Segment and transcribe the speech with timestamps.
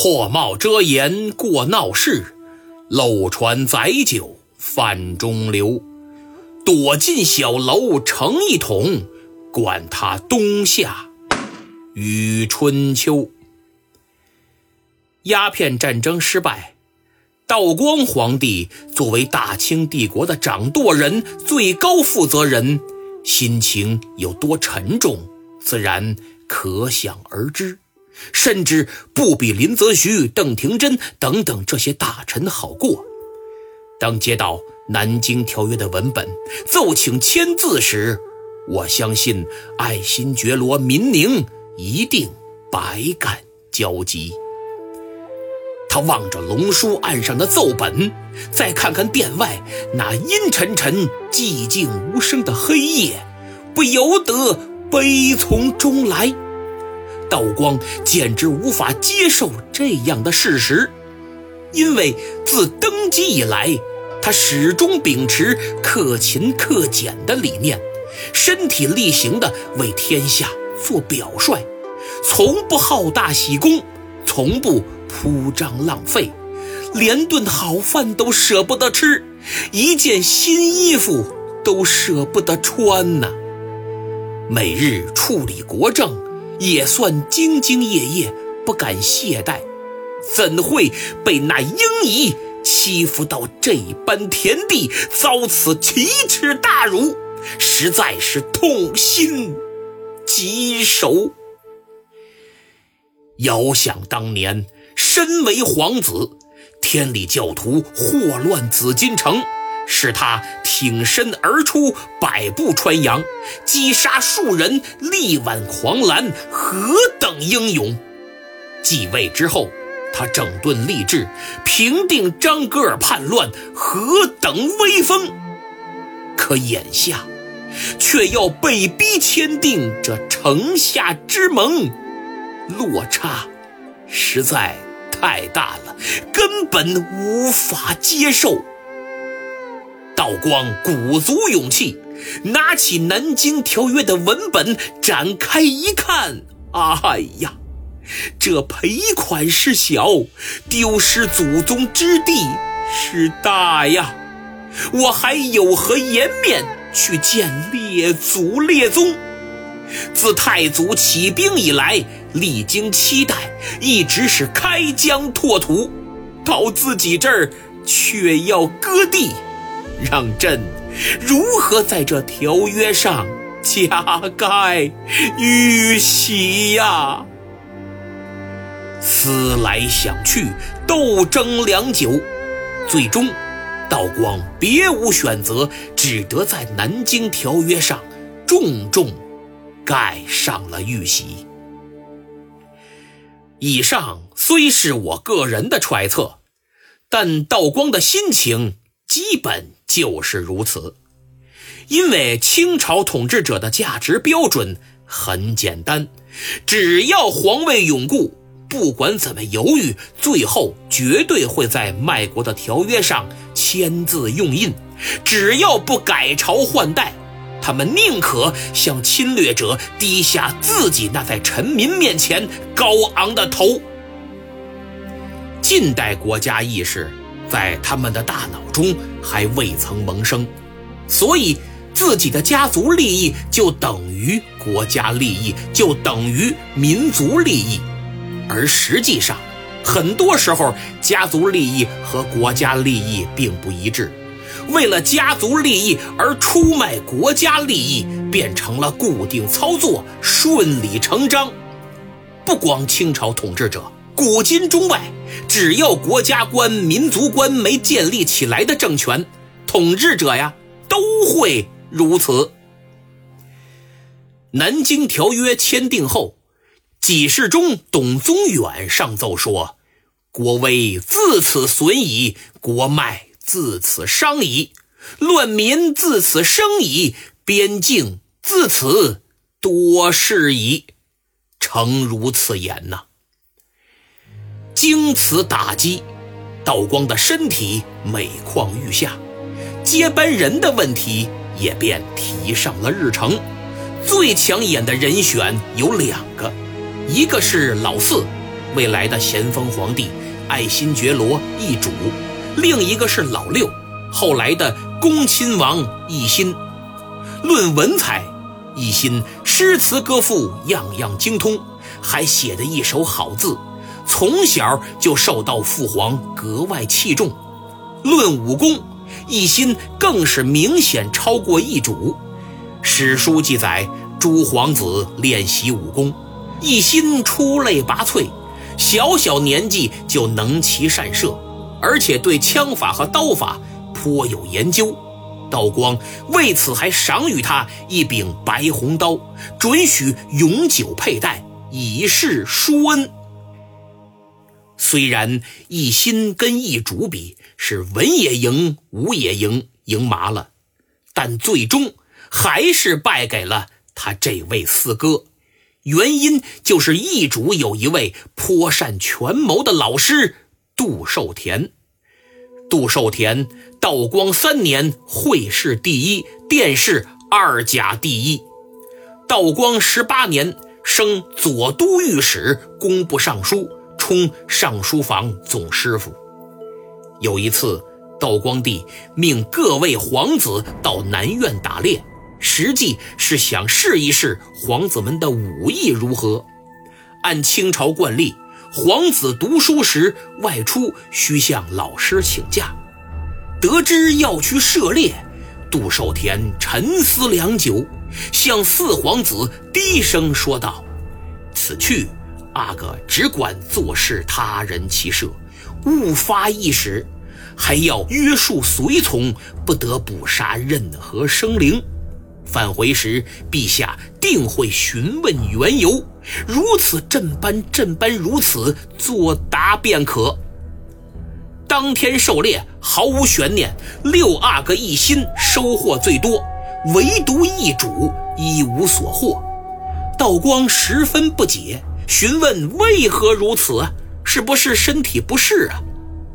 [0.00, 2.36] 破帽遮颜过闹市，
[2.88, 5.82] 漏船载酒泛中流。
[6.64, 9.02] 躲进小楼成一统，
[9.52, 11.08] 管他冬夏
[11.94, 13.28] 与春秋。
[15.24, 16.74] 鸦片战争失败，
[17.48, 22.78] 道光皇帝作为大清帝国的掌舵人、最高负责人，
[23.24, 25.18] 心情有多沉重，
[25.60, 26.14] 自然
[26.46, 27.80] 可想而知。
[28.32, 33.04] 甚至不比林则徐、邓廷桢等等这些大臣好过。
[34.00, 36.28] 当接到南京条约的文本，
[36.66, 38.18] 奏请签字时，
[38.68, 39.44] 我相信
[39.76, 41.44] 爱新觉罗民宁
[41.76, 42.30] 一定
[42.70, 43.38] 百感
[43.72, 44.32] 交集。
[45.90, 48.12] 他望着龙书案上的奏本，
[48.52, 49.62] 再看看殿外
[49.94, 53.26] 那阴沉沉、寂静无声的黑夜，
[53.74, 54.58] 不由得
[54.90, 56.32] 悲从中来。
[57.28, 60.90] 道光简直无法接受这样的事实，
[61.72, 63.78] 因为自登基以来，
[64.20, 67.80] 他始终秉持克勤克俭的理念，
[68.32, 70.48] 身体力行地为天下
[70.82, 71.58] 做表率，
[72.24, 73.82] 从不好大喜功，
[74.24, 74.82] 从不。
[75.10, 76.30] 铺张浪费，
[76.92, 79.24] 连顿好饭都舍不得吃，
[79.72, 81.24] 一件新衣服
[81.64, 83.32] 都舍不得穿呐。
[84.50, 86.14] 每日处理国政，
[86.58, 89.60] 也算兢兢业业，不敢懈怠，
[90.34, 90.92] 怎会
[91.24, 97.16] 被那英仪欺负到这般田地，遭此奇耻大辱，
[97.58, 99.54] 实在是痛心
[100.26, 101.32] 疾首。
[103.38, 104.66] 遥想当年。
[105.00, 106.30] 身为皇子，
[106.82, 109.40] 天理教徒祸乱紫禁城，
[109.90, 113.24] 是他挺身而出，百步穿杨，
[113.64, 117.98] 击杀数人，力挽狂澜，何等英勇！
[118.82, 119.70] 继位之后，
[120.12, 121.26] 他整顿吏治，
[121.64, 125.32] 平定张格尔叛乱，何等威风！
[126.36, 127.24] 可眼下，
[127.98, 131.90] 却要被逼签订这城下之盟，
[132.78, 133.46] 落差
[134.06, 134.76] 实在。
[135.20, 135.96] 太大了，
[136.32, 138.64] 根本无法接受。
[140.28, 141.96] 道光鼓足勇气，
[142.42, 147.54] 拿起《南京条约》的文本展开一看，哎呀，
[148.38, 150.06] 这赔款是小，
[150.68, 152.46] 丢失祖宗之地
[152.92, 154.14] 是大呀！
[154.92, 156.62] 我还有何颜面
[156.92, 159.14] 去见列祖列宗？
[160.12, 163.34] 自太祖起兵以来，历经七代，
[163.80, 165.90] 一直是开疆拓土，
[166.44, 167.50] 到自己这儿
[167.86, 169.32] 却要割地，
[170.02, 170.60] 让朕
[171.20, 173.26] 如何在这条约上
[173.62, 174.90] 加盖
[175.38, 177.24] 玉玺呀？
[179.00, 180.46] 思来想去，
[180.86, 182.20] 斗争良久，
[182.88, 183.28] 最终，
[183.88, 188.02] 道光别无选择，只得在《南京条约》上
[188.46, 189.12] 重重。
[189.84, 191.46] 盖上了玉玺。
[193.58, 196.40] 以上虽是我个人的揣测，
[197.08, 198.74] 但道光的心情
[199.06, 200.94] 基本就是如此。
[201.88, 206.06] 因为清朝统治者的价值标准很简单：
[206.66, 208.38] 只要皇位永固，
[208.68, 214.70] 不管怎么犹豫，最后绝对会在卖国的条约上签字用印；
[215.24, 217.12] 只要不改朝换代。
[217.60, 223.80] 他们宁可向侵略者低下自己那在臣民面前高昂的头。
[225.60, 227.10] 近代国家意识
[227.48, 230.46] 在他们的大脑中还未曾萌生，
[231.06, 231.58] 所以
[231.94, 237.80] 自己的家族利益就等于国家利益，就等于民族利益。
[238.48, 239.36] 而实际上，
[239.84, 244.12] 很多时候家族利益和国家利益并不一致。
[244.70, 251.50] 为了家族利益而出卖国家利益，变成了固定操作，顺理成章。
[252.44, 253.82] 不光清朝统治者，
[254.18, 255.12] 古今中外，
[255.48, 259.24] 只要国家观、民族观没建立起来的政权，
[259.64, 260.56] 统治者呀，
[260.88, 262.50] 都会如此。
[264.50, 266.36] 南京条约签订后，
[267.00, 269.76] 几世中董宗远上奏说
[270.32, 274.72] ：“国威自此损矣，国脉。”自此伤矣，
[275.20, 277.14] 乱民自此生矣，
[277.46, 279.22] 边境自此
[279.60, 280.86] 多事矣，
[281.60, 283.04] 诚如此言呐。
[284.80, 286.04] 经此打击，
[286.64, 289.10] 道光的身体每况愈下，
[289.82, 291.28] 接班人的问题
[291.58, 293.36] 也便提上了日程。
[294.06, 296.52] 最抢眼的人选有两个，
[297.08, 298.22] 一个是老四，
[298.76, 300.10] 未来的咸丰皇帝
[300.48, 301.90] 爱新觉罗奕主，
[302.56, 303.68] 另一个是老六，
[304.12, 306.54] 后来的恭亲王奕欣。
[307.42, 308.22] 论文采，
[308.76, 311.58] 奕欣诗词歌赋样样精通，
[312.00, 313.58] 还写得一手好字，
[314.08, 317.30] 从小就受到父皇格外器重。
[318.02, 318.80] 论武功，
[319.28, 322.16] 奕欣更是明显超过奕主。
[322.82, 323.86] 史书记载，
[324.18, 326.12] 诸皇子练习武功。
[326.60, 328.26] 一心出类拔萃，
[328.76, 331.38] 小小年纪就能骑善射，
[331.80, 333.60] 而且对枪法和刀法
[333.94, 334.96] 颇有研究。
[335.50, 335.96] 道光
[336.28, 339.18] 为此还赏予他一柄白红刀，
[339.58, 343.10] 准许永久佩戴，以示殊恩。
[344.78, 350.50] 虽然一心跟一主比是文也赢，武也赢，赢麻了，
[351.12, 351.94] 但最终
[352.30, 355.24] 还是败给了他这位四哥。
[355.82, 360.36] 原因就是易主有一位颇善权谋的老师
[360.76, 361.72] 杜寿田。
[362.70, 363.46] 杜寿田
[363.80, 368.42] 道光三年会试第一，殿试二甲第一。
[369.26, 373.70] 道光十八年升左都御史、工部尚书，
[374.08, 376.14] 充尚书房总师傅。
[377.20, 377.78] 有一次，
[378.18, 378.82] 道光帝
[379.14, 382.02] 命各位皇子到南苑打猎。
[382.40, 386.42] 实际是想试一试皇子们的武艺如何。
[387.22, 388.34] 按清朝惯例，
[388.72, 392.74] 皇子读书时外出需向老师请假。
[393.60, 395.14] 得知要去射猎，
[395.70, 397.84] 杜寿田沉思良久，
[398.32, 400.82] 向四皇子低声说道
[401.52, 402.08] ：“此去，
[402.58, 405.30] 阿哥只管坐视他人骑射，
[405.86, 407.06] 勿发一时，
[407.56, 409.32] 还要约束随从，
[409.64, 411.80] 不得捕杀任何生灵。”
[412.44, 416.02] 返回时，陛下定会询问缘由，
[416.46, 420.36] 如此这般这般如此作答便可。
[421.68, 423.70] 当天狩猎毫无悬念，
[424.02, 426.42] 六阿哥一心收获最多，
[426.94, 429.42] 唯独一主一无所获。
[430.18, 433.84] 道光十分不解，询问为何如此，
[434.24, 435.78] 是不是身体不适啊？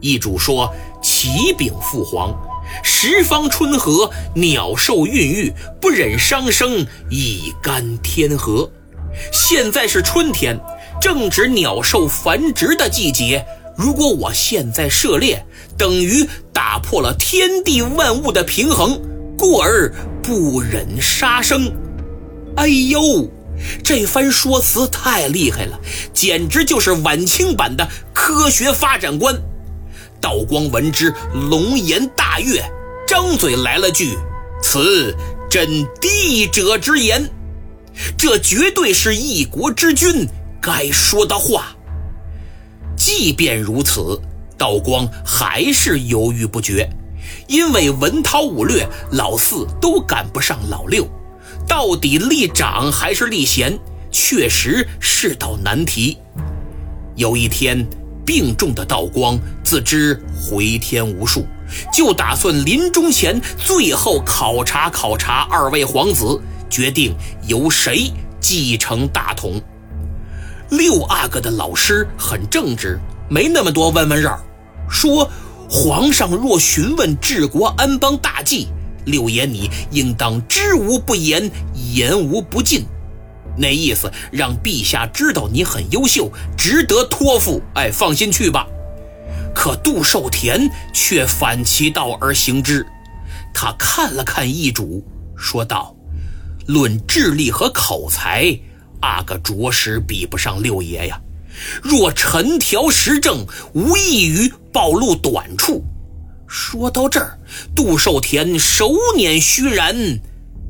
[0.00, 2.34] 易主说：启禀父皇。
[2.82, 8.68] 十方春和，鸟兽孕育，不忍伤生，以干天和。
[9.30, 10.58] 现在是春天，
[11.00, 13.44] 正值鸟兽繁殖的季节。
[13.76, 15.44] 如果我现在涉猎，
[15.76, 19.00] 等于打破了天地万物的平衡，
[19.36, 19.92] 故而
[20.22, 21.70] 不忍杀生。
[22.56, 23.30] 哎呦，
[23.82, 25.78] 这番说辞太厉害了，
[26.12, 29.34] 简直就是晚清版的科学发展观。
[30.20, 31.14] 道光闻之，
[31.50, 32.62] 龙颜大悦，
[33.06, 34.18] 张嘴来了句
[34.62, 35.16] ：“此
[35.48, 37.30] 真帝者之言，
[38.16, 40.26] 这绝对是一国之君
[40.60, 41.76] 该说的话。”
[42.98, 44.20] 即便如此，
[44.56, 46.90] 道光还是犹豫不决，
[47.46, 51.08] 因为文韬武略，老四都赶不上老六，
[51.68, 53.78] 到底立长还是立贤，
[54.10, 56.18] 确实是道难题。
[57.14, 57.86] 有一天。
[58.28, 61.46] 病重的道光自知回天无术，
[61.90, 66.38] 就打算临终前最后考察考察二位皇子，
[66.68, 67.16] 决定
[67.46, 69.58] 由谁继承大统。
[70.68, 74.38] 六阿哥的老师很正直，没那么多弯弯绕，
[74.90, 75.26] 说
[75.66, 78.68] 皇上若询问治国安邦大计，
[79.10, 81.50] 六爷你应当知无不言，
[81.94, 82.84] 言无不尽。
[83.56, 87.60] 那意思让陛下知道你很优秀，值得托付。
[87.74, 88.66] 哎，放心去吧。
[89.54, 92.86] 可杜寿田却反其道而行之，
[93.52, 95.04] 他看了看易主，
[95.36, 95.92] 说道
[96.66, 98.56] ：“论智力和口才，
[99.00, 101.20] 阿哥着实比不上六爷呀。
[101.82, 105.82] 若陈条实证，无异于暴露短处。”
[106.48, 107.38] 说到这儿，
[107.76, 110.18] 杜寿田手捻虚然，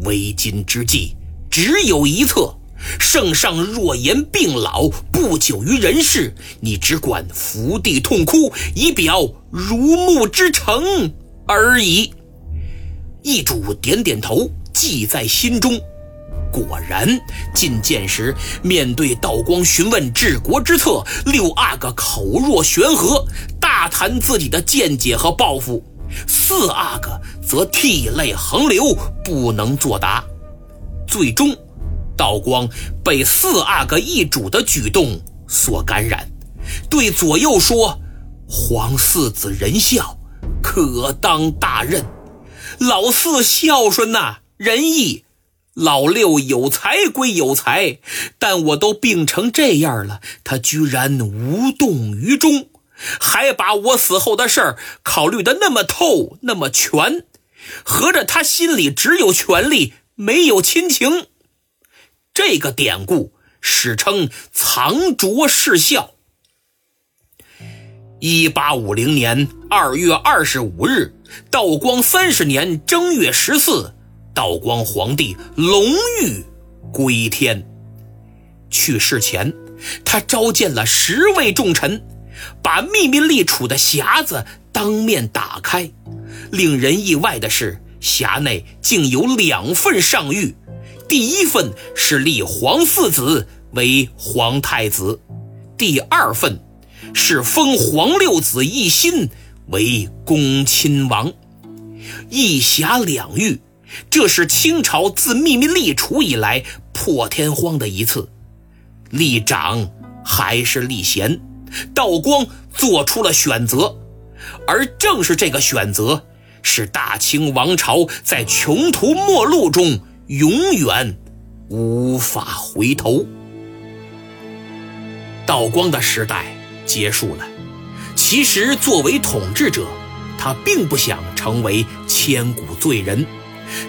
[0.00, 1.16] 为今之计
[1.48, 2.52] 只有一策。
[3.00, 11.12] 圣上若言病老不久于人世，你只管伏地痛哭，以表如沐之诚
[11.46, 12.12] 而已。
[13.22, 15.80] 义主点点头，记在心中。
[16.52, 17.08] 果然，
[17.54, 23.24] 觐见时面对道光询问治国之策，六阿哥口若悬河，
[23.60, 25.82] 大谈自己的见解和抱负；
[26.26, 30.24] 四阿哥则涕泪横流，不能作答。
[31.06, 31.56] 最终。
[32.16, 32.68] 道光
[33.04, 36.28] 被四阿哥一主的举动所感染，
[36.90, 37.96] 对左右说
[38.50, 40.18] ：“皇四子仁孝，
[40.60, 42.04] 可当大任。
[42.80, 45.22] 老四孝顺呐，仁义，
[45.78, 47.98] 老六有才归有才，
[48.36, 52.68] 但我都病成这样了，他居然无动于衷，
[53.20, 57.24] 还把我死后的事儿考虑的那么透，那么全，
[57.84, 61.28] 合着他心里只有权力，没有亲情。
[62.34, 66.14] 这个典故史称“藏拙事效”。
[68.18, 71.14] 一八五零年二月二十五日，
[71.52, 73.94] 道光三十年正月十四。
[74.38, 75.82] 道光皇帝龙
[76.22, 76.44] 玉
[76.92, 77.68] 归天，
[78.70, 79.52] 去世前，
[80.04, 82.04] 他召见了十位重臣，
[82.62, 85.90] 把秘密立储的匣子当面打开。
[86.52, 90.54] 令人意外的是，匣内竟有两份上谕，
[91.08, 95.20] 第一份是立皇四子为皇太子，
[95.76, 96.60] 第二份
[97.12, 99.30] 是封皇六子一心
[99.66, 101.32] 为恭亲王。
[102.30, 103.58] 一匣两谕。
[104.10, 108.28] 这是清朝自秘密立储以来破天荒的一次，
[109.10, 109.90] 立长
[110.24, 111.40] 还是立贤，
[111.94, 113.96] 道光做出了选择，
[114.66, 116.26] 而正是这个选择，
[116.62, 121.18] 使大清王朝在穷途末路中永远
[121.68, 123.24] 无法回头。
[125.46, 126.54] 道光的时代
[126.84, 127.46] 结束了，
[128.14, 129.86] 其实作为统治者，
[130.38, 133.26] 他并不想成为千古罪人。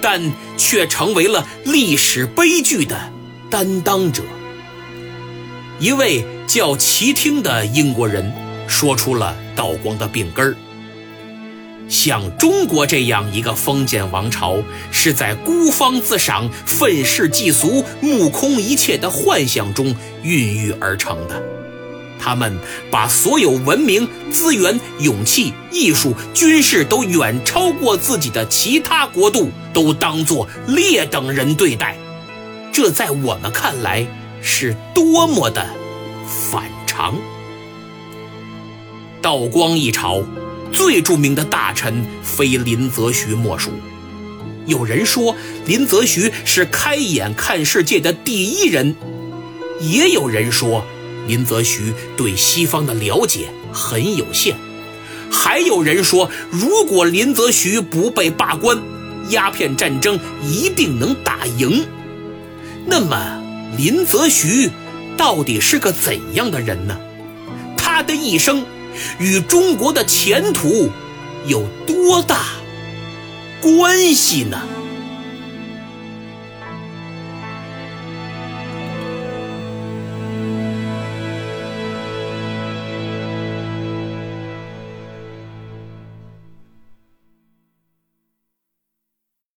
[0.00, 3.12] 但却成为了历史悲剧的
[3.50, 4.22] 担当者。
[5.80, 8.32] 一位叫齐听的英国人
[8.66, 10.56] 说出了道光的病根儿：
[11.88, 21.42] 像中国这样一个封建王朝，是在孤芳自赏、愤世嫉俗、目空一切的幻想中孕育而成的。
[22.24, 22.58] 他们
[22.90, 31.98] 把所有文明、资源、勇气、艺术、军事都远超过自己的其他国度，都当作劣等人对待。
[32.72, 34.06] 这在我们看来
[34.40, 35.66] 是多么的
[36.50, 37.14] 反常！
[39.20, 40.22] 道光一朝
[40.72, 43.70] 最著名的大臣非林则徐莫属。
[44.64, 48.96] 有人说林则徐是开眼看世界的第一人，
[49.78, 50.86] 也有人说。
[51.26, 54.56] 林则徐对西方的了解很有限，
[55.30, 58.78] 还有人说，如果林则徐不被罢官，
[59.30, 61.86] 鸦片战争一定能打赢。
[62.86, 63.42] 那么，
[63.76, 64.70] 林则徐
[65.16, 66.98] 到底是个怎样的人呢？
[67.76, 68.64] 他的一生
[69.18, 70.90] 与中国的前途
[71.46, 72.44] 有多大
[73.62, 74.60] 关系呢？